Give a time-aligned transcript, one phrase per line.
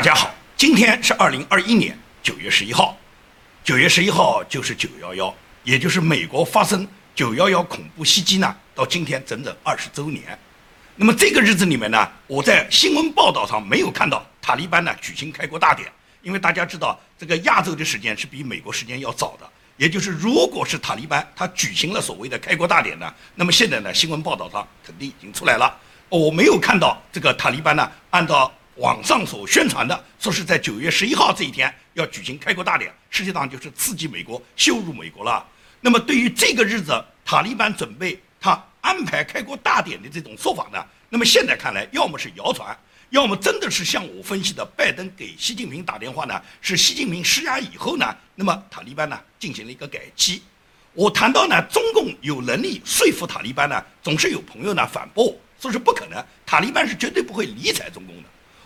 [0.00, 2.96] 大家好，今天是二零二一年九月十一号，
[3.62, 10.38] 九月十一号就是九幺幺，也就是美国发生九幺幺恐怖袭击呢，到今天整整二十周年。
[10.96, 15.86] 那么这个日子里面呢，我在新闻报道上没有看到塔利班呢举行开国大典，
[16.22, 28.50] 因为大家知道这个亚洲的时间是比美国时间要早的，也就是如果是塔利班他举行了所谓的开国大典呢，那么现在呢新闻报道上肯定已经出来了，我没有看到这个塔利班呢按照。
[28.80, 35.46] 网上所宣传的说是在九月十一号这一天要举行开国大典，实际上就是刺激美国、羞辱美国了。
[35.82, 40.82] 那么对于这个日子，塔利班准备他安排开国大典的这种说法呢？
[41.10, 42.74] 那么现在看来，要么是谣传，
[43.10, 50.42] 要么真的是像我分析的，拜登给习近平打电话呢，是习近平施压以后呢，那么塔利班呢进行了一个改期。
[50.94, 58.22] 我谈到呢，中共有能力说服塔利班呢，总是有朋友呢反驳，说是不可能，塔利班是绝对不会理睬中共的。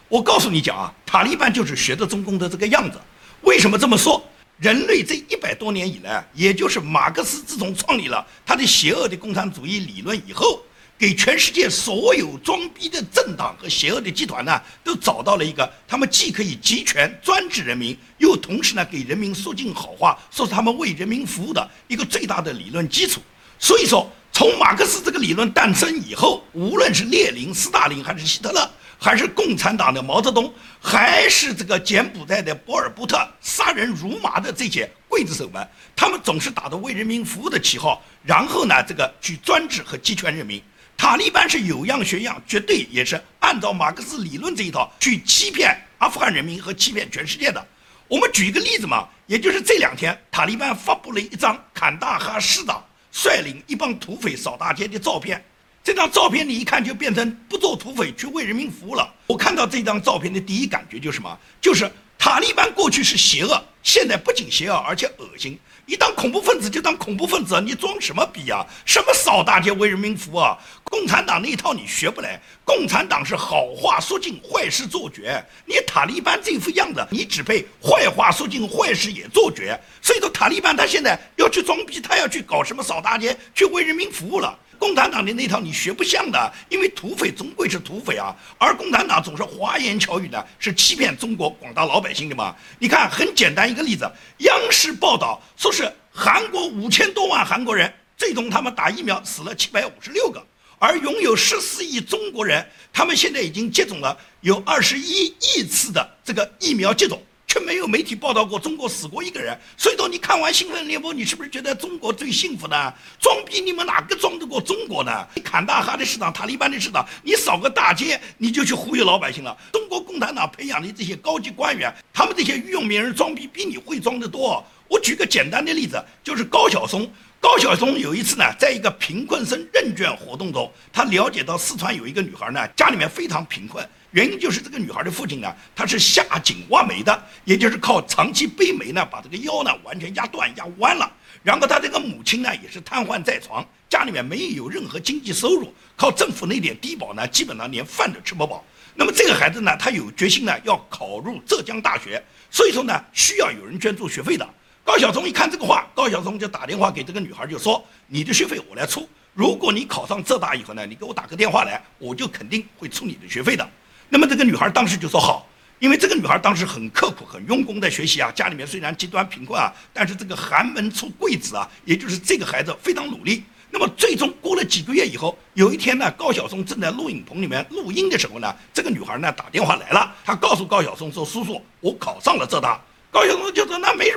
[0.09, 2.99] 我告诉你讲啊，塔利班就是学的中共的这个样子。
[3.41, 4.23] 为什么这么说？
[4.59, 10.63] 人类这一百多年以来，也就是马克思自从创立了他的邪恶的共产主义理论以后，
[10.97, 23.21] 给全世界所有装逼的政党和邪恶的集团呢，都找到了一个他们既可以集权专制人民，又同时呢给人民说尽好话，说是他们为人民服务的一个最大的理论基础。
[23.59, 28.71] 所以说，从马克思这个理论诞生以后，无论是列宁、斯大林还是希特勒。
[28.99, 40.63] 还是共产党的毛泽东，还是这个柬埔寨的博尔布特，杀人如麻的这些刽子手们，他们总是打着为人民服务的旗号，然后呢，这个去专制和集权人民。
[40.97, 47.67] 塔利班是有样学样，绝对也是按照马克思理论这一套去欺骗阿富汗人民和欺骗全世界的。
[48.07, 55.45] 我们举一个例子嘛，也就是这两天，塔利班发布了一张坎大哈市长率领一帮土匪扫大街的照片。
[55.85, 59.07] 这张照片你一看就变成不做土匪去为人民服务了。
[59.27, 61.39] 我看到这张照片的第一感觉就是什么？
[61.61, 65.59] 就是塔利班过去是邪恶，现在不仅邪恶而且恶心。
[65.85, 68.65] 你当恐怖分子就当恐怖分子，你装什么逼啊？
[68.87, 70.57] 什么扫大街为人民服务啊？
[70.85, 72.41] 共产党那一套你学不来。
[72.65, 75.45] 共产党是好话说尽，坏事做绝。
[75.67, 79.79] 你塔利班这副样子，你只配坏话说尽，坏事也做绝。
[80.01, 84.59] 所以说塔利班他现在要去装逼，他要去搞什么扫大街，去为人民服务了。
[84.79, 92.55] 共产党的那套你学不像的，因为土匪终归是土匪啊，而共产党总是花言巧语呢，是欺骗中国广大老百姓的嘛。
[92.79, 100.45] 你看，很简单一个例子，央视报道说是韩国五千多万韩国人，最终他们打疫苗死了七百五十六个，
[100.79, 107.23] 而拥有十四亿中国人，他们现在已经接种了有二十一亿次的这个疫苗接种。
[107.55, 112.93] 却没有媒体报道过中国死过一个人，所以说你看完新闻联播，你是不是觉得中国最幸福呢？
[113.21, 115.25] 装逼你们哪个装得过中国呢？
[115.37, 119.57] 你坎大哈的市长、塔利班的市长，你扫个大街你就去忽悠老百姓了。
[119.73, 124.65] 中国共产党培养的这些高级官员，他们这些御用名人装逼比你会装得多。
[124.89, 127.09] 我举个简单的例子，就是高晓松。
[127.45, 133.87] 高晓松有一次呢，在一个贫困生认卷活动中，他了解到四川有一个女孩呢，家里面非常贫困。
[134.13, 141.13] 原因就是这个女孩的父亲呢，他是下井挖煤的，也就是靠长期背煤呢，把这个腰呢完全压断、压弯了。
[141.43, 148.65] 然后他这个母亲呢，也是瘫痪在床，家里面没有任何经济收入，靠政府那点低保呢，基本上连饭都吃不饱。
[148.95, 154.49] 那么这个孩子呢，他有决心呢，要考入浙江大学，所以说呢，需要有人捐助学费的。
[154.85, 163.67] 高晓松一看这个话，高晓松就打电话给这个女孩，就说：“你的学费我来出，如果你考上浙大以后呢，你给我打个电话来，我就肯定会出你的学费的。”
[164.11, 173.43] 那么这个女孩当时就说好，因为这个女孩当时很刻苦、很用功的学习啊，家里面虽然极端贫困啊，但是这个寒门出贵子啊，也就是这个孩子非常努力。
[173.71, 182.79] 那么最终过了几个月以后，有一天呢，高晓松正在录影棚里面录音的时候呢，这个女孩呢打电话来了，她告诉高晓松说：“叔叔，我考上了浙大。”
[183.11, 184.11] 高晓松就说：“那没，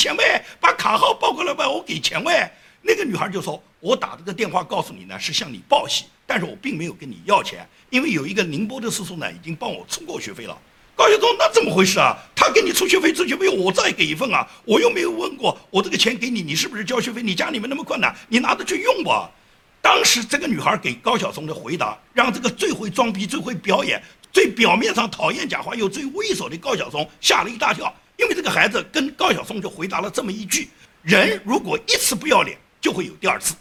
[0.00, 2.50] 钱呗，把卡号报过来吧，我给钱呗。”
[2.80, 10.56] 那个女孩就说：“我打这个电话告诉你呢，是向你报喜，但是我并没有跟你要钱，因为有一个宁波的叔叔呢，已经帮我出过学费了。”
[10.96, 12.16] 高晓松，那怎么回事啊？
[12.34, 17.22] 他给你出学费，出学费我再给一份啊，我又没有问过，我这个钱给你，你是不是交学费？
[17.22, 19.30] 你家里面那么困难，你拿着去用吧。
[19.82, 30.68] 当时这个女孩给高晓松的回答，让这个最会装逼、最会表演、最表面上讨厌讲话又最猥琐的高晓松吓了一大跳，因为这个孩子跟高晓松就回答了这么一句：
[31.02, 32.56] 人如果一次不要脸。
[32.82, 33.54] 就会有第二次，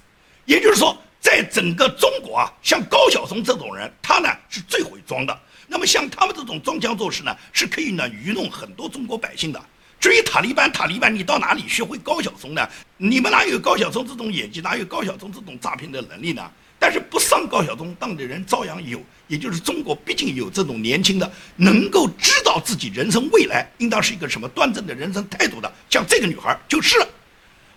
[0.45, 5.39] 也就是说，在整个中国啊，像高晓松这种人，他呢是最会装的。
[5.67, 9.61] 那么像他们这种装腔作势呢，是可以呢愚弄很多中国百姓的。
[9.99, 12.65] 至于塔利班，塔利班，你到哪里学会高晓松呢？
[12.95, 16.49] 你们哪有高晓松这种演技，哪有高晓松这种诈骗的能力呢？
[16.89, 27.07] 但是不上高晓松当的人照样有，也就是中国毕竟有这种年轻的，能够知道自己人生未来应当是一个什么端正的人生态度的，像这个女孩就是了。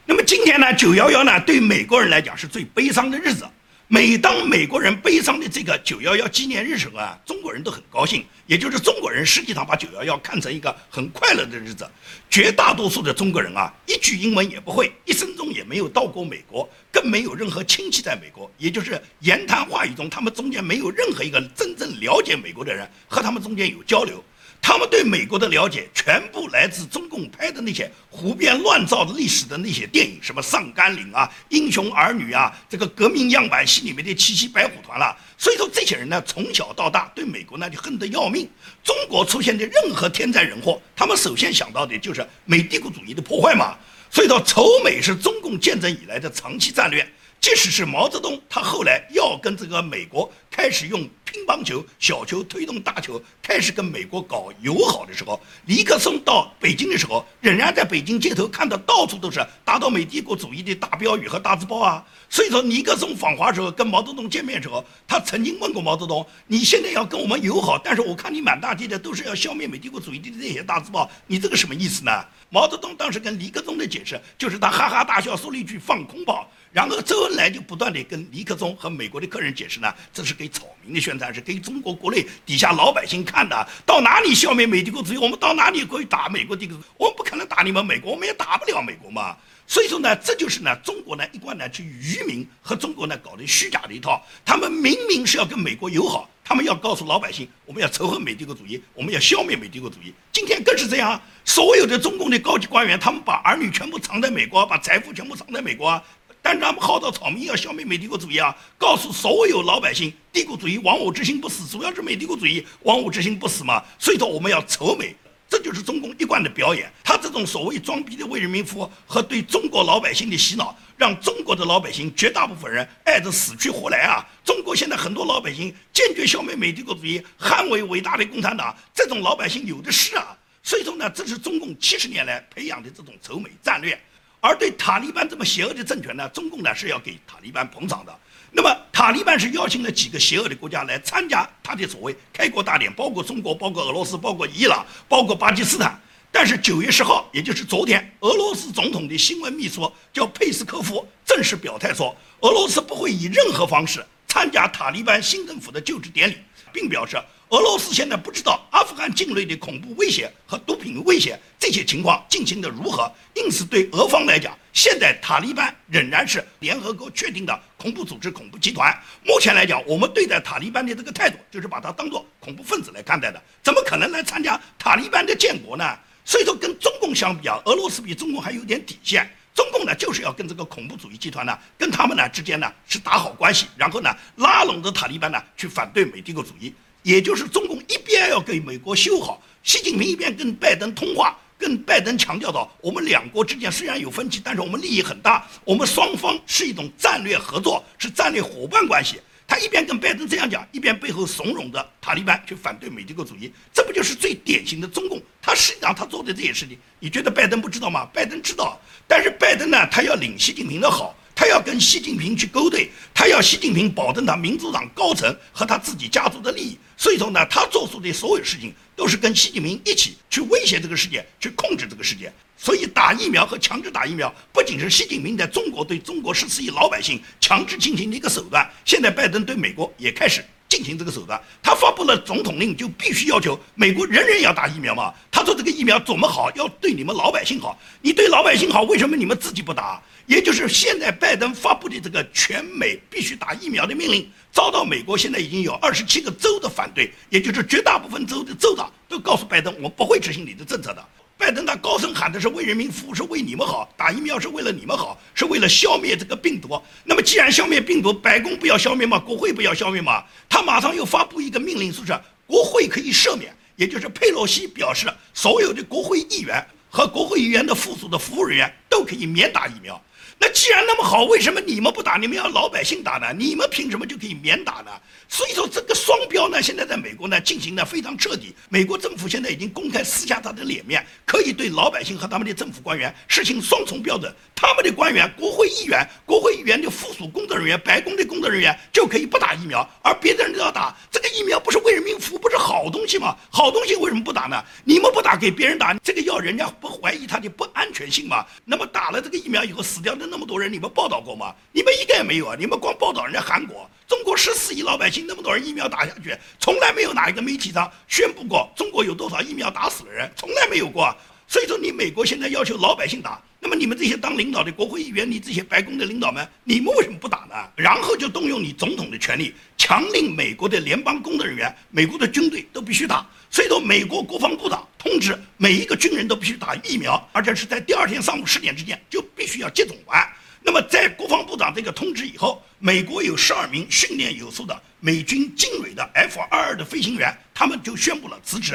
[0.07, 3.47] 那么今天呢，九幺幺呢，对美国人来讲是最悲伤的日子。
[3.95, 8.25] 每当美国人悲伤的这个九幺幺纪念日时候啊，中国人都很高兴。
[8.47, 11.87] 也就是中国人实际上把九幺幺看成一个很快乐的日子。
[12.31, 18.51] 绝大多数的中国人啊，一句英文也不会，一生中也没有到过美国，更没有任何亲戚在美国。
[18.57, 24.25] 也就是言谈话语中，他们中间没有任何一个真正了解美国的人和他们中间有交流。
[24.65, 35.15] 他们对美国的了解全部来自中共拍的那些胡编乱造的历史的那些电影，什么上甘岭啊、英雄儿女啊，这个革命样板戏里面的七七白虎团了。
[35.37, 38.49] 所以说，这些人呢，从小到大对美国呢就恨得要命。
[38.85, 43.77] 中国出现的任何天灾人祸，他们首先想到的就是美帝国主义的破坏嘛。
[44.13, 47.07] 所以说，仇美是中共建政以来的长期战略。
[47.43, 62.07] 即使是毛泽东，他后来要跟这个美国开始用乒乓球、小球推动大球，开始跟美国搞友好的时候，尼克松到北京的时候，仍然在北京街头看到到处都是打倒美帝国主义的大标语和大字报啊。
[62.31, 76.49] 所以说，尼克松访华时候跟毛泽东见面时候，他曾经问过毛泽东：“你现在要跟我们友好，但是我看你满大街的都是要消灭美帝国主义的那些大字报，你这个什么意思呢？”毛泽东当时跟尼克松的解释就是他哈哈大笑，说了一句“放空炮”。
[76.73, 83.69] 然后周恩来就不断地跟尼克松和美国的客人解释呢，这是给草民的宣传，是给中国国内底下老百姓看的。
[83.85, 89.37] 到哪里消灭美帝国主义，我们到哪里可以打美国帝国主义，我们不可能打你们美国，我们也打不了美国嘛。
[89.67, 94.25] 所以说呢，这就是呢中国呢一贯呢去愚民和中国呢搞的虚假的一套。
[94.45, 100.13] 他们明明是要跟美国友好，他们要告诉老百姓，我们要仇恨美帝国主义，我们要消灭美帝国主义。
[100.33, 106.03] 今天更是这样，所有的中共的高级官员，他们把儿女全部藏在美国，把财富全部藏在美国啊。
[106.45, 108.55] 但他们号召草民要消灭美帝国主义啊！
[108.77, 113.81] 告诉所有老百姓，帝国主义亡我之心不死，主要是美帝国主义亡我之心不死嘛。
[113.97, 115.15] 所以说我们要仇美，
[115.49, 116.93] 这就是中共一贯的表演。
[117.05, 124.27] 他这种所谓装逼的为人民服务和对中国老百姓的洗脑，让中国的老百姓绝大部分人爱得死去活来啊！
[124.45, 130.37] 中国现在很多老百姓坚决消灭美帝国主义，捍卫伟大的共产党，这种老百姓有的是啊。
[130.65, 133.97] 所以说呢，这是中共七十年来培养的这种仇美战略。
[134.43, 138.13] 而对塔利班这么邪恶的政权呢，中共呢是要给塔利班捧场的。
[138.51, 145.97] 那么塔利班是邀请了几个邪恶的国家来参加他的所谓开国大典，包括中国、包括俄罗斯、包括伊朗、包括巴基斯坦。
[146.33, 156.37] 但是九月十号，也就是昨天，俄罗斯总统的新闻秘书叫佩斯科夫正式表态说，俄罗斯不会以任何方式参加塔利班新政府的就职典礼，
[156.73, 157.17] 并表示。
[157.51, 168.91] 俄罗斯现在不知道阿富汗境内的恐怖威胁和毒品威胁这些情况进行的如何，因此对俄方来讲，现在塔利班仍然是联合国确定的恐怖组织、恐怖集团。
[169.23, 175.85] 目前来讲，我们对待塔利班的这个态度，就是把它当做恐怖分子来看待的，怎么可能来参加塔利班的建国呢？
[176.25, 179.31] 所以说，跟中共相比啊，俄罗斯比中共还有点底线。
[179.55, 186.73] 中共呢，就是要跟这个恐怖主义集团呢，跟他们呢之间呢是打好关系，然后呢拉拢着塔利班呢去反对美帝国主义。
[187.03, 199.21] 也就是中共一边要给美国修好，习近平一边跟拜登通话，跟拜登强调到，我们两国之间虽然有分歧，但是我们利益很大，我们双方是一种战略合作，是战略伙伴关系。
[199.53, 205.21] 他一边跟拜登这样讲，一边背后怂恿着塔利班去反对美帝国主义，这不就是最典型的中共？
[205.43, 208.09] 他实际上他做的这些事情，你觉得拜登不知道吗？
[208.15, 211.15] 拜登知道，但是拜登呢，他要领习近平的好。
[211.35, 222.33] 他要跟习近平去勾兑，他要习近平保证他民主党高层和他自己家族的利益，所以说呢，他做出的所有事情都是跟习近平一起去威胁这个世界，去控制这个世界。
[222.57, 231.41] 所以打疫苗和强制打疫苗，不仅是习近平在中国对中国十四亿老百姓强制进行的一个手段，现在拜登对美国也开始进行这个手段。
[231.61, 235.13] 他发布了总统令，就必须要求美国人人要打疫苗嘛。
[235.29, 237.77] 他说这个疫苗怎么好，要对你们老百姓好。
[238.01, 240.01] 你对老百姓好，为什么你们自己不打？
[240.27, 251.05] 也就是现在拜登发布的这个全美必须打疫苗的命令，遭到美国现在已经有二十七个州的反对，也就是绝大部分州的州长都告诉拜登，我不会执行你的政策的。
[251.37, 256.81] 拜登他高声喊的是为人民服务，是为你们好，打疫苗是为了你们好，是为了消灭这个病毒。
[257.03, 259.19] 那么既然消灭病毒，白宫不要消灭吗？
[259.19, 260.23] 国会不要消灭吗？
[260.49, 268.73] 他马上又发布一个命令，说是国会可以赦免，也就是佩洛西表示，所有的国会议员和国会议员的附属的服务人员。
[268.93, 270.01] 都可以免打疫苗。
[270.39, 272.17] 那既然那么好，为什么你们不打？
[272.17, 273.33] 你们要老百姓打呢？
[273.33, 274.91] 你们凭什么就可以免打呢？
[275.33, 278.55] 所以说这个双标呢，现在在美国呢进行的非常彻底。
[278.69, 284.31] 美国政府现在已经公开撕下他的脸面，可以对老百姓和他们的政府官员实行双重标准。
[284.55, 290.95] 他们的官员、国会议员、国会议员的附属工作人员、白宫的工作人员就可以不打疫苗，而别的人都要打。
[291.11, 293.35] 这个疫苗不是为人民服务，不是好东西吗？
[293.51, 294.63] 好东西为什么不打呢？
[294.85, 298.45] 你们不打，给别人打，这个药人家不怀疑它的不安全性吗？
[298.67, 300.27] 那么打了这个疫苗以后死掉的。
[300.27, 301.55] 那么多人，你们报道过吗？
[301.73, 302.57] 你们一个也没有啊！
[302.59, 311.15] 你们光报道人家韩国，中国十四亿老百姓，那么多人疫苗打下去，从来没有哪一个媒体上宣布过中国有多少疫苗打死的人，从来没有过。
[311.49, 317.55] 所以说，你美国现在要求老百姓打，那么你们这些当领导的国会议员，你这些白宫的领导们，你们为什么不打呢？
[317.77, 323.27] 然后就动用你总统的权利，强令美国的联邦工作人员、美国的军队都必须打。
[323.51, 330.27] 所以说，美国国防部长通知每一个军人都必须打疫苗，而且是在第二天上午十点之前就必须要接种完。
[330.65, 338.73] 那么，在国防部长这个通知以后，美国有十二名训练有素的美军精锐的 F 二二的飞行员，他们就宣布了辞职。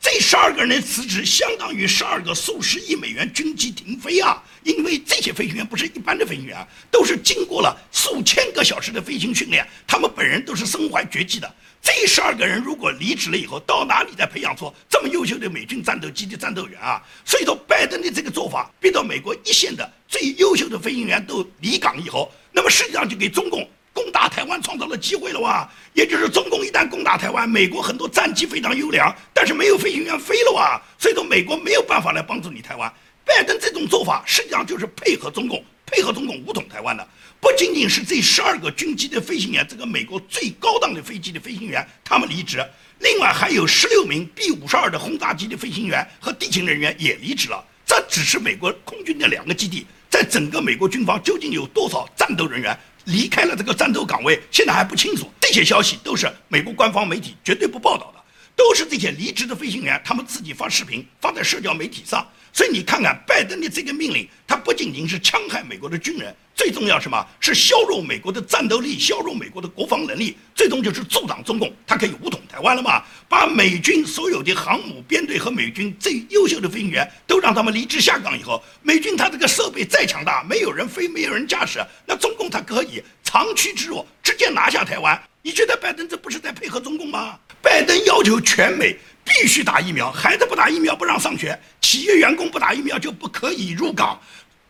[0.00, 4.42] 这十二个人的辞职，相当于十二个数十亿美元军机停飞啊！
[4.62, 11.54] 因为这些飞行员不是一般的飞行员，都是经过了数千个小时的飞行训练，他们本人都是身怀绝技的。
[11.84, 17.02] 这十二个人如果离职了以后，到哪里再培养出这么优秀的美军战斗机的战斗员啊？
[17.26, 23.68] 所以说，拜登的这个做法，逼到美国一线的最优秀的飞行员都离岗以后，那么实际上就给中共。
[23.92, 25.70] 攻打台湾创造了机会了哇！
[25.92, 32.92] 也就是中共一旦攻打台湾，美国很多战机非常优良，但是没有飞行员飞了哇，所以说美国没有办法来帮助你台湾。
[33.24, 37.06] 拜登这种做法实际上就是配合中共，配合中共武统台湾的。
[37.44, 42.66] 不仅仅是这十二个军机的飞行员，这个美国最高档的飞机的飞行员他们离职，
[43.00, 47.62] 另外还有十六名 B 五十二的轰炸机的飞行员和地勤人员也离职了。
[47.84, 52.74] 这只是美国空军的两个基地，在整个美国军方究竟有多少战斗人员？
[53.04, 55.30] 离开了这个战斗岗位，现在还不清楚。
[55.38, 58.24] 这些消息都是美国官方媒体绝对不报道的，
[58.56, 62.26] 都是这些离职的飞行员他们自己发视频发在社交媒体上。
[62.54, 73.02] 所以你看看拜登的这个命令，他不仅仅是戕害美国的军人，最重要什么是削弱美国的战斗力，削弱美国的国防能力，最终就是助长中共，他可以武统台湾了嘛？
[73.28, 85.20] 把美军所有的航母编队和美军最优秀的飞行员都让他们离职下岗以后，美军他这个设备再强大，没有人飞，没有人驾驶，那中共他可以长驱直入，直接拿下台湾。
[85.46, 87.38] 你觉得拜登这不是在配合中共吗？
[87.60, 88.96] 拜登要求全美。
[89.22, 94.18] 必须打疫苗，孩子不打疫苗不让上学，企业员工不打疫苗就不可以入岗，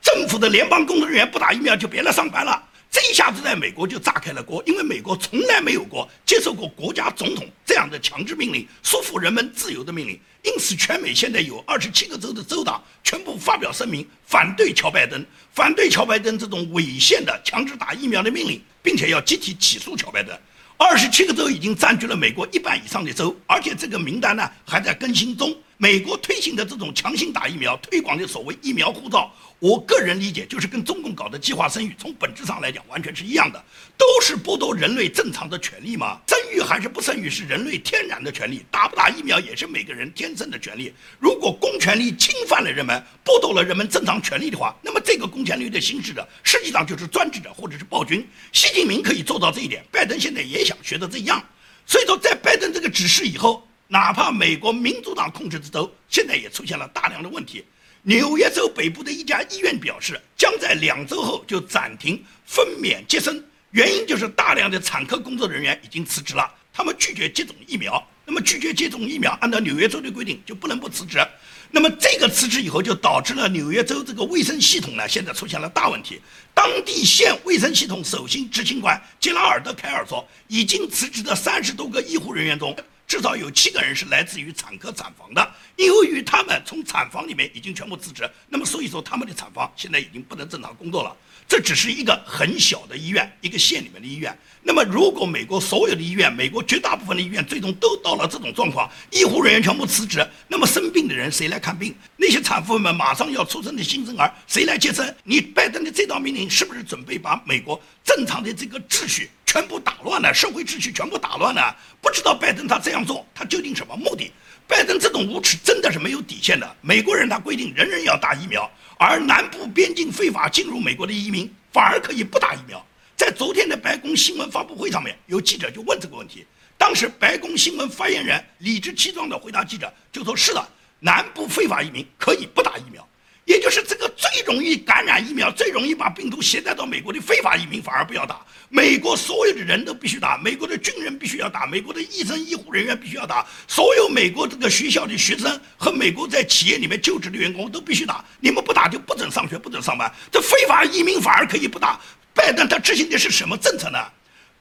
[0.00, 2.60] 政府的联邦工作人员不打疫苗就别来上班了。
[2.90, 10.20] 这一下子在美国就炸开了锅，因为美国从来没有过接受过国家总统这样的强制命令、束缚人们自由的命令。
[10.42, 20.36] 因此，全美现在有二十七个州的州长全部发表声明，反对乔拜登，反对乔拜登这种违宪的强制打疫苗的命令，并且要集体起诉乔拜登。
[20.76, 25.56] 二十七个州已经占据了美国一半以上的州，而且这个名单呢还在更新中。
[25.76, 33.62] 美国推行的这种强行打疫苗、推广的所谓疫苗护照，我个人理解就是跟中共搞的计划生育，从本质上来讲完全是一样的，
[33.98, 36.20] 都是剥夺人类正常的权利嘛。
[36.28, 40.92] 生育还是不生育是人类天然的权利，打不打疫苗也是每个人天生的权利。
[41.18, 48.24] 如果公权力侵犯了人们，剥夺了人们正常权利的话，那么这个公权力的行使者实际上就是专制者或者是暴君。
[48.52, 51.44] 习近平可以做到这一点，拜登现在也想学的这样。
[51.84, 53.66] 所以说，在拜登这个指示以后。
[53.94, 57.64] 哪怕美国民主党控制的州，现在也出现了大量的问题。
[58.02, 68.04] 纽约州北部的一家医院表示，将在两周后就暂停分娩接生，原因就是大量的产科工作人员已经辞职了，他们拒绝接种疫苗。
[68.26, 71.24] 那么拒绝接种疫苗，按照纽约州的规定就不能不辞职。
[71.70, 76.20] 那么这个辞职以后，就导致了纽约州这个卫生系统呢，现在出现了大问题。
[76.52, 82.76] 当地县卫生系统首席执行官杰拉尔德凯尔说，已经辞职的三十多个医护人员中。
[83.06, 91.14] 至少有七个人是来自于产科产房的，由于他们从产房里面已经全部辞职，那么所以说他们的产房现在已经不能正常工作了。
[91.46, 94.36] 这只是一个很小的医院，一个县里面的医院。
[94.62, 101.94] 那么如果美国所有的医院，美国绝大部分的医院最终都到了这种状况，医护人员全部辞职，那么生病的人谁来看病？
[102.16, 105.14] 那些产妇们马上要出生的新生儿谁来接生？
[105.22, 109.28] 你拜登的这道命令是不是准备把美国正常的这个秩序？
[109.54, 111.76] 全部打乱了，社会秩序全部打乱了。
[112.00, 114.32] 不知道拜登他这样做，他究竟什么目的？
[114.66, 116.76] 拜登这种无耻真的是没有底线的。
[116.80, 118.68] 美国人他规定人人要打疫苗，
[118.98, 122.84] 而南部边境非法进入美国的移民反而可以不打疫苗。
[123.16, 126.44] 在昨天的白宫新闻发布会上面，有记者就问这个问题，
[126.76, 130.68] 当时白宫新闻发言人理直气壮地回答记者，就说是的，
[130.98, 133.06] 南部非法移民可以不打疫苗。
[133.44, 150.10] 也就是这个最容易感染疫苗、最容易把病毒携带到美国的非法移民反而不要打，美国所有的人都必须打，美国的军人必须要打，美国的医生医护人员必须要打，所有美国这个学校的学生和美国在企业里面就职的员工都必须打，你们不打就不准上学、不准上班。
[150.32, 152.00] 这非法移民反而可以不打。
[152.32, 153.98] 拜登他执行的是什么政策呢？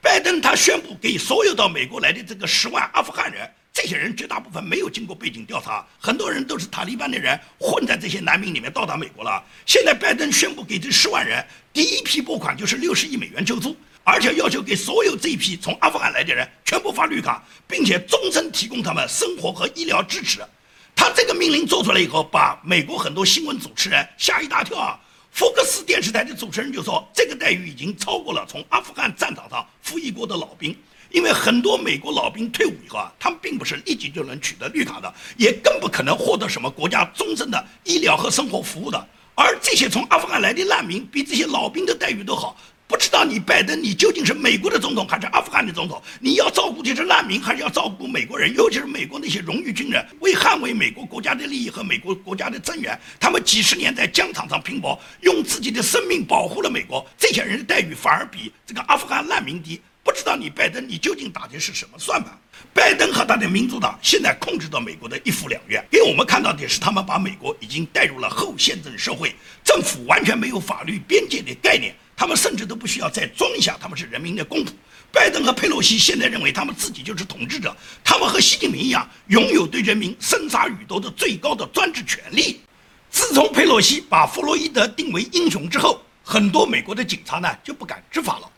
[0.01, 3.49] 拜登他宣布给所有到美国来的这个十万阿富汗人。
[3.73, 9.43] 这些人绝大部分没有经过背景调查，很多人都是塔利班的人混在这些难民里面到达美国了。
[9.65, 20.39] 现在拜登宣布给这十万人第一批拨款就是六十亿美元救助，而且要求给所有这一批从阿富汗来的人全部发绿卡，并且终身提供他们生活和医疗支持。
[20.95, 24.99] 他这个命令做出来以后，把美国很多新闻主持人吓一大跳啊！
[25.31, 30.77] 福克斯电视台的主持人就说，这个待遇已经超过了从阿富汗战场上服役过的老兵。
[31.13, 39.07] 因为很多美国老兵退伍以后啊，他们并不是立即就能取得绿卡的，也更不可能获得什么国家终身的医疗和生活服务的。
[39.35, 42.57] 而这些从阿富汗来的难民，比这些老兵的待遇都好。
[42.87, 46.01] 不知道你拜登，你究竟是美国的总统还是阿富汗的总统？
[46.19, 48.51] 你要照顾的是难民，还是要照顾美国人？
[48.55, 57.05] 尤其是美国那些荣誉军人，为捍卫美国国家的利益和美国国家的尊严，他们几十年在疆场上拼搏，用自己的生命保护了美国。
[57.17, 59.79] 这些人的待遇反而比这个阿富汗难民低。
[60.23, 62.31] 知道你拜登，你究竟打的是什么算盘？
[62.73, 74.69] 拜登和他的民主党现在控制着美国的一府两院，给我们看到的是他们把美国已经带入了后宪政社会，政府完全没有法律边界的概念，他们甚至都不需要再装一下他们是人民的公仆。
[75.11, 82.61] 拜登和佩洛西现在认为他们自己就是统治者，他们和习近平一样，拥有对人民生杀予夺的最高的专制权利。
[83.11, 88.49] 自从佩洛西把弗洛伊德定为英雄之后，很多美国的警察呢就不敢执法了。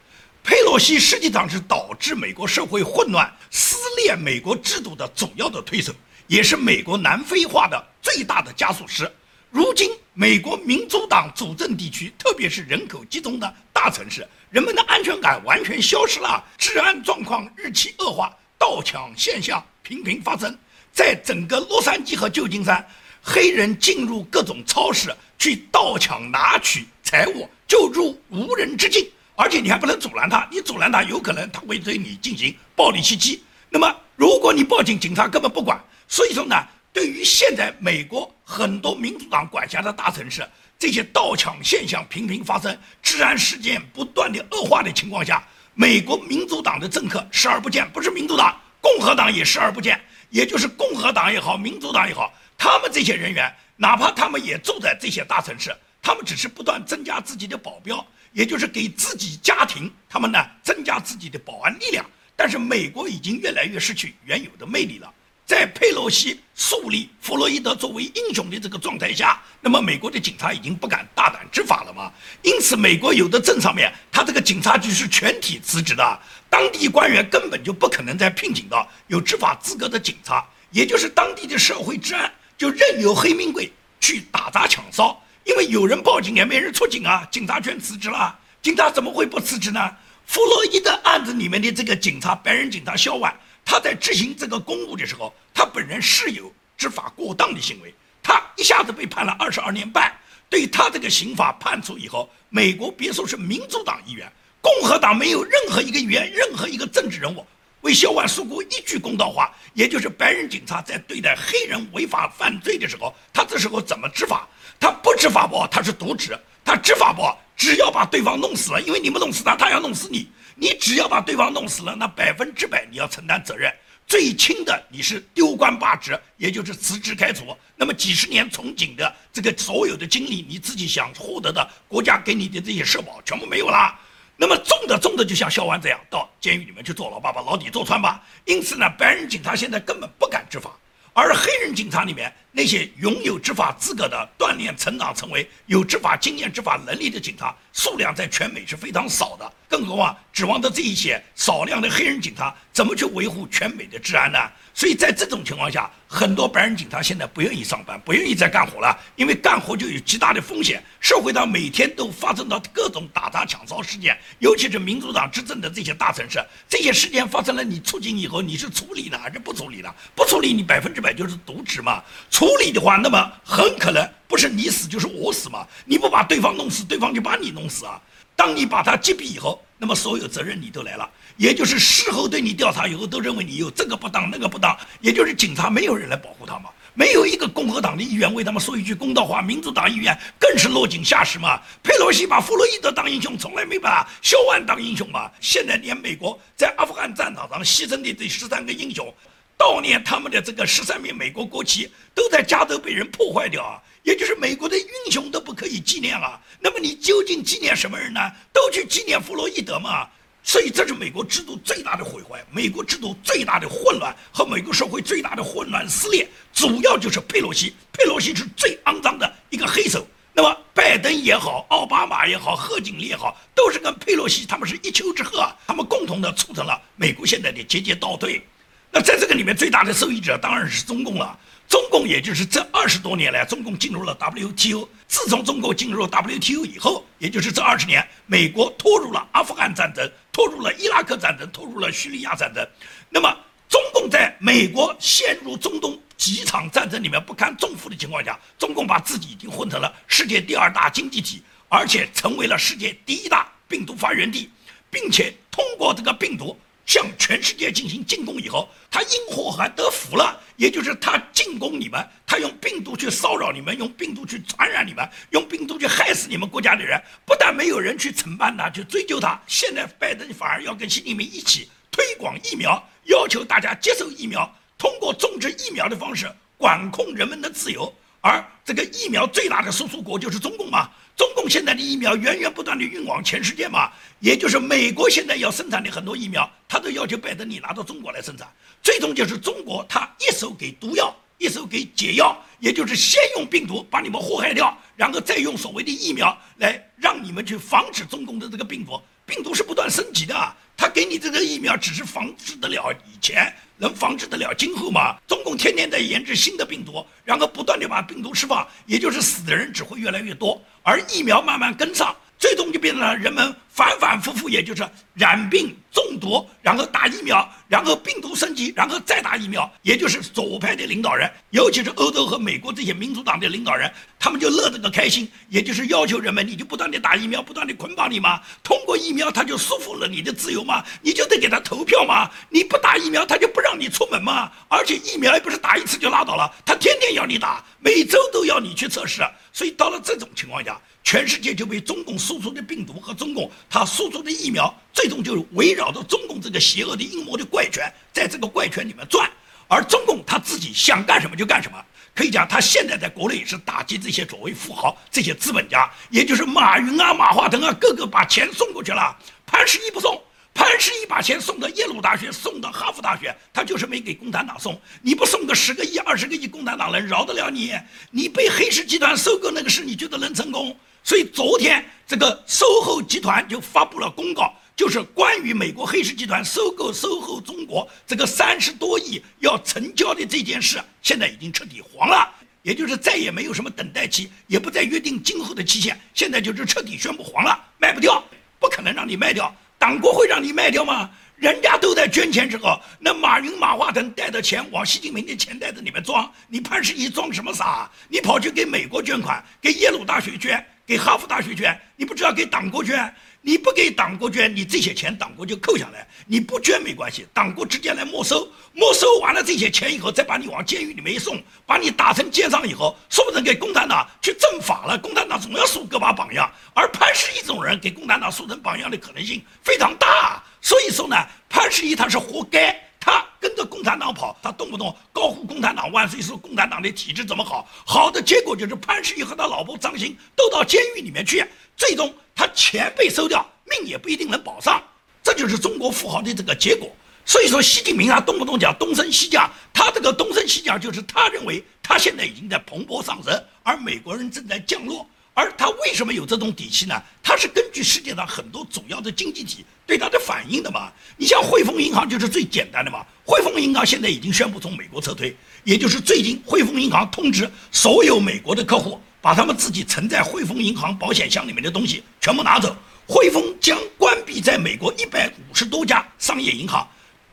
[0.45, 5.91] 佩洛西实际上是导致美国社会混乱、撕裂美国制度的主要的推手，
[6.27, 9.11] 也是美国南非化的最大的加速师。
[9.49, 20.55] 如今，美国民主党主政地区，特别是人口集中的大城市，人们的安全感完全消失了，治安状况日趋恶化，盗抢现象频频发生。
[20.93, 22.87] 在整个洛杉矶和旧金山，
[23.19, 29.09] 黑人进入各种超市去盗抢拿取财物，就如无人之境。
[29.35, 33.43] 而且你还不能阻拦他，你阻拦他，有可能他会对你进行暴力袭击。
[33.69, 35.77] 那么，如果你报警，警察根本不管。
[36.07, 36.55] 所以说呢，
[36.93, 40.47] 对于现在美国很多民主党管辖的大城市，
[40.79, 49.99] 这些盗抢现象频频发生，治安事件不断的恶化的情况下，美国民主党的政客视而不见，不是民主党，共和党也视而不见。
[50.29, 58.05] 也就是共和党也好，民主党也好，他们这些人员，哪怕他们也住在这些大城市，他们只是不断增加自己的保镖。
[58.35, 65.09] 也就是给自己家庭，他们呢增加自己的保安力量，但是美国已经越来越失去原有的魅力了。
[65.45, 72.11] 在佩洛西树立弗洛伊德作为英雄的这个状态下，那么美国的警察已经不敢大胆执法了吗？
[72.41, 76.19] 因此，美国有的镇上面，他这个警察局是全体辞职的，
[76.49, 83.71] 当地官员根本就不可能再聘请到有执法资格的警察，也就是当地的社会治安就任由黑名贵
[84.01, 85.21] 去打砸抢烧。
[85.45, 88.37] 因为有人报警也没人出警啊，警察全辞职了。
[88.63, 89.79] 警察怎么会不辞职呢？
[90.25, 100.11] 弗洛伊德案子里面的这个警察，白人警察肖万，他在执行这个公务的时候，他本人是有执法过当的行为，他一下子被判了二十二年半。
[100.49, 104.31] 对他这个刑法判处以后，美国别说是民主党议员，
[104.61, 107.45] 共和党没有任何一个议员，任何一个政治人物
[107.81, 114.47] 为肖万说过一句公道话，也就是白人警察在对待黑人违法犯罪的时候，他这时候怎么执法？
[114.85, 117.23] 他不执法不，他是渎职；他执法不，
[117.57, 120.29] 只要把对方弄死了，因为你们弄死他，他要弄死你。
[120.53, 123.73] 你只要把对方弄死了，那百分之百你要承担责任。
[124.05, 127.45] 最轻的你是丢官罢职，也就是辞职开除。
[127.75, 133.99] 那么几十年从警的这个所有的经历，你自己想获得的国家给你的这些社保全部没有了。
[134.37, 138.23] 那么重的重的，就像肖万这样，到监狱里面去坐牢吧，把牢底坐穿吧。
[138.45, 140.69] 因此呢，白人警察现在根本不敢执法。
[141.17, 154.37] 而黑人警察里面那些拥有执法资格的、锻炼成长成为有执法经验、执法能力的警察数量在全美是非常少的，更何况指望着这一些少量的黑人警察怎么去维护全美的治安呢？
[154.73, 160.81] 所以在这种情况下，很多白人警察现在不愿意上班，不愿意再干活了，因为干活就有极大的风险。
[161.01, 169.93] 社会上每天都发生到各种打砸抢烧事件，尤其是民主党执政的这些大城市，这些事件发生了，你出警以后，你是处理呢还是不处理呢？
[170.15, 172.01] 不处理，你百分之百就是渎职嘛。
[172.31, 175.67] 处理的话，那么很可能不是你死就是我死嘛。
[175.83, 178.01] 你不把对方弄死，对方就把你弄死啊。
[178.37, 181.09] 当你把他击毙以后，那么所有责任你都来了。
[181.37, 191.59] 也就是事后对你调查以后，都认为你有这个不当那个不当，也就是警察没有人来保护他们，没有一个共和党的议员为他们说一句公道话，民主党议员更是落井下石嘛。
[191.83, 195.29] 佩洛西把弗洛伊德当英雄，从来没把肖万当英雄嘛。
[195.41, 199.13] 现在连美国在阿富汗战场上牺牲的这十三个英雄，
[199.57, 206.39] 悼念他们的这个十三面美国国旗都在加州被人破坏掉啊，也就是美国的英雄都不可以纪念啊。
[206.59, 208.19] 那么你究竟纪念什么人呢？
[208.51, 210.07] 都去纪念弗洛伊德嘛。
[210.47, 217.73] 所以这是美国制度最大的毁坏，美国制度最大的混乱和美国社会最大的混乱撕裂，主要就是佩洛西。
[217.91, 220.05] 佩洛西是最肮脏的一个黑手。
[220.33, 228.45] 那么拜登也好，奥巴马也好，贺锦丽也好，都是跟佩洛西他们是一丘之貉，他们共同的促成了美国现在的节节倒退。
[228.95, 231.37] 那在这个里面最大的受益者当然是中共了。
[231.67, 234.87] 中共也就是这二十多年来，中共进入了 WTO。
[235.05, 242.65] 自从中共进入了 WTO 以后，也就是这二十年，美国拖入了阿富汗战争，拖入了伊拉克战争，拖入了叙利亚战争。
[243.09, 243.29] 那么，
[243.67, 254.49] 中共在美国陷入中东几场战争里面不堪重负的情况下，中共把自己已经混成了世界第二大经济体，而且成为了世界第一大病毒发源地，
[254.89, 256.57] 并且通过这个病毒。
[256.85, 277.91] 向全世界进行进攻以后，他因祸还得福了，也就是他进攻你们，他用病毒去骚扰你们，用病毒去传染你们，用病毒去害死你们国家的人，不但没有人去惩办他，去追究他，现在拜登反而要跟习近平一起推广疫苗，要求大家接受疫苗，通过种植疫苗的方式管控人们的自由，
[278.25, 280.89] 而这个疫苗最大的输出国就是中共嘛。
[281.15, 288.51] 中共现在的疫苗源源不断的运往全世界嘛，也就是美国现在要生产的很多疫苗，他都要求拜登你拿到中国来生产。
[288.81, 298.99] 最终就是中国他一手给毒药，一手给解药，也就是先用病毒把你们祸害掉，然后再用所谓的疫苗来让你们去防止中共的这个病毒。
[299.23, 300.35] 病毒是不断升级的，
[300.77, 303.53] 他给你这个疫苗只是防治得了以前。
[303.77, 305.17] 能防治得了今后吗？
[305.27, 312.15] 中共天天在研制新的病毒，然后不断地把病毒释放，也就是死的人只会越来越多，而疫苗慢慢跟上。
[312.39, 340.79] 最终就变成了人们反反复复，也就是染病中毒，然后打疫苗，然后病毒升级，然后再打疫苗，也就是左派的领导人，尤其是欧洲和美国这些民主党的领导人，他们就乐得个开心，也就是要求人们，你就不断的打疫苗，不断的捆绑你嘛，通过疫苗他就束缚了你的自由嘛，你就得给他投票嘛，你不打疫苗他就不让你出门嘛，而且疫苗也不是打一次就拉倒了，他天天要你打，每周都要你去测试，所以到了这种情况下。
[341.07, 349.29] 全世界就被中共输出的病毒和中共他输出的疫苗，最终就是围绕着中共这个邪恶的阴谋的怪圈，在这个怪圈里面转。
[349.67, 360.21] 而中共他自己想干什么就干什么，可以讲他现在在国内是打击这些所谓富豪、这些资本家，也就是马云啊、马化腾啊，个个把钱送过去了，潘石屹不送。
[360.53, 364.79] 潘石屹把钱送到耶鲁大学，送到哈佛大学，他就是没给共产党送。
[365.01, 367.73] 你不送个十个亿、二十个亿，共产党能饶得了你？
[368.09, 370.77] 你被黑石集团收购那个事，你觉得能成功？
[371.05, 382.27] 所以昨天这个售后集团就发布了公告，就是关于美国黑石集团收购售后中国这个三十多亿要成交的这件事，现在已经彻底黄了，
[382.63, 388.23] 也就是再也没有什么等待期，也不再约定今后的期限，现在就是彻底宣布黄了，卖不掉，
[388.59, 389.55] 不可能让你卖掉。
[389.77, 391.07] 党国会让你卖掉吗？
[391.35, 397.87] 人家都在捐钱之后，那马云、马化腾带着钱往习近平的钱袋子里面装，你潘石屹装什么傻？
[398.07, 403.13] 你跑去给美国捐款，给耶鲁大学捐，给哈佛大学捐，你不知道给党国捐？
[403.41, 408.47] 你不给党国捐，你这些钱党国就扣下来；你不捐没关系，党国直接来没收。
[408.73, 414.97] 没收完了这些钱以后，再把你往监狱里面一送，把你打成奸商以后，说不定给共产党去正法了。
[414.97, 420.43] 共产党总要树个把榜样，而潘石屹这种人给共产党树成榜样的可能性非常大。
[420.59, 421.15] 所以说呢，
[421.47, 431.45] 潘石屹他是活该，他跟着共产党跑，他动不动高呼共产党万岁，说共产党的体制怎么好，好的结果就是潘石屹和他老婆张欣都到监狱里面去，
[431.77, 432.11] 最终。
[432.33, 434.83] 他钱被收掉，命也不一定能保上，
[435.23, 436.89] 这就是中国富豪的这个结果。
[437.25, 445.07] 所以说，习近平啊，动不动讲东升西降，他这个东升西降，就是他认为他现在已经在蓬勃上升，而美国人正在降落。
[445.35, 446.99] 而他为什么有这种底气呢？
[447.21, 450.91] 他是根据世界上很多主要的经济体对他的反应的嘛。
[451.17, 453.05] 你像汇丰银行就是最简单的嘛。
[453.23, 458.99] 汇丰银行现在已经宣布从美国撤退，也就是最近汇丰银行通知所有美国的客户。
[459.21, 462.75] 把他们自己存在汇丰银行保险箱里面的东西全部拿走，
[463.07, 466.87] 汇丰将关闭在美国一百五十多家商业银行，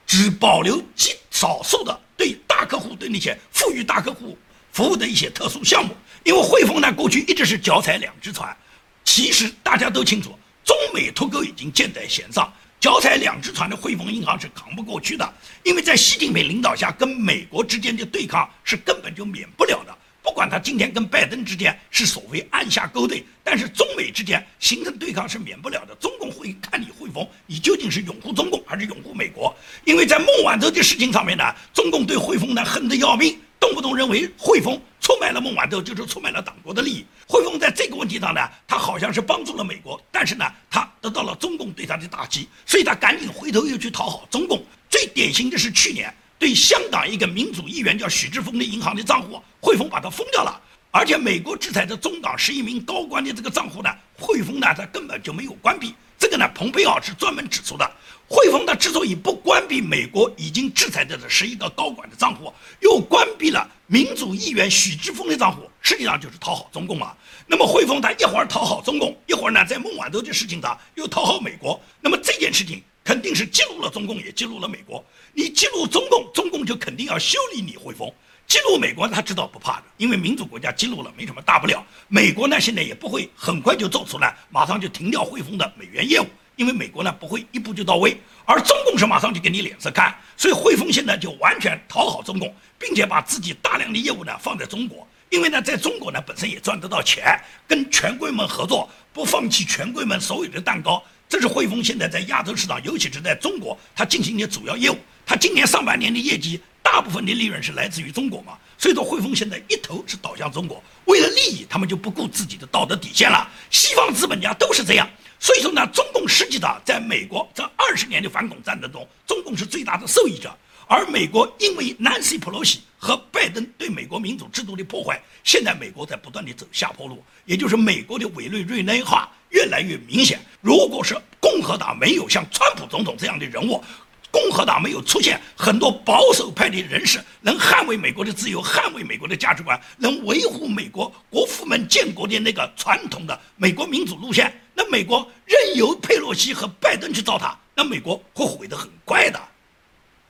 [0.07, 4.38] 只保留极少数的对大客户、对那些富裕大客户
[4.73, 5.95] 服务的一些特殊项目。
[6.25, 8.57] 因为汇丰呢，过去一直是脚踩两只船，
[9.05, 12.53] 其实大家都清楚，中美脱钩已经箭在弦上。
[12.81, 15.33] 脚踩两只船的汇丰银行是扛不过去的，
[15.63, 19.97] 因为在习近平领导下，跟美国之间的对抗是根本就免不了的。
[20.21, 25.95] 不管他今天跟拜登之间是所谓暗下勾兑，但是中美之间形成对抗是免不了的。
[25.97, 29.57] 中共会看你汇丰，你究竟是拥护中共还是拥护美国？
[29.85, 37.07] 因为在孟晚舟的事情上面呢，中共对汇丰呢恨得要命，动不动认为汇丰出卖了孟晚舟就是出卖了党国的利益。
[37.29, 44.64] 汇丰在这个问题上呢，他好像是帮助了美国，但是呢，他得到了中共对他的打击，所以他赶紧回头又去讨好中共。
[44.90, 55.94] 最典型的是去年对香港一个民主议员叫许志峰的银行的账户，汇丰把它封掉了，而且美国制裁的中党十一名高官的这个账户呢，汇丰呢他根本就没有关闭。
[56.18, 57.88] 这个呢，蓬佩奥是专门指出的。
[58.33, 67.14] 汇丰他之所以不关闭美国已经制裁的这十一个高管的账户，又关闭了民主议员许志峰的账户，实际上就是讨好中共嘛。
[67.47, 75.05] 那么汇丰他一会儿讨好中共，一会儿呢在孟晚舟的事情上又讨好美国，那么这件事情肯定是激怒了中共，也激怒了美国。
[75.35, 78.11] 你激怒中共，中共就肯定要修理你汇丰。
[78.47, 81.85] 激怒美国，他知道不怕的，因为民主国家激怒了没什么大不了。
[82.09, 86.25] 美国呢现在也不会很快就做出来，马上就停掉汇丰的美元业务。
[86.62, 104.96] 因为美国呢不会一步就到位，而中共是马上就给你脸色看，所以汇丰现在就完全讨好中共，并且把自己大量的业务呢放在中国，因为呢在中国呢本身也赚得到钱，跟权贵们合作，不放弃权贵们手里的蛋糕，这是汇丰现在在亚洲市场，尤其是在中国，它进行的主要业务。
[105.27, 113.51] 它今年上半年的业绩，大部分的利润是来自于中国嘛，所以说汇丰现在一头是倒向中国，为了利益，他们就不顾自己的道德底线了。
[113.68, 115.11] 西方资本家都是这样。
[115.42, 120.57] 所以说呢，中共实际上在美国这二十年的反恐战争中，中共是最大的受益者。
[120.87, 130.38] 而美国因为 Nancy Pelosi 和拜登对美国民主制度的破坏，现在美国在不断的走下坡路，也就是美国的委内瑞拉化越来越明显。
[130.61, 133.83] 如果是共和党没有像川普总统这样的人物，
[134.31, 149.41] 共和党没有出现很多保守派的人士，能捍卫美国的自由，捍卫美国的价值观，能维护美国国父们建国的那个传统的美国民主路线，那美国任由佩洛西和拜登去糟蹋，那美国会毁得很快的。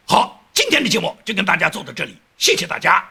[0.07, 3.09] 好，今天的节目就跟大家做到这里，谢谢大家。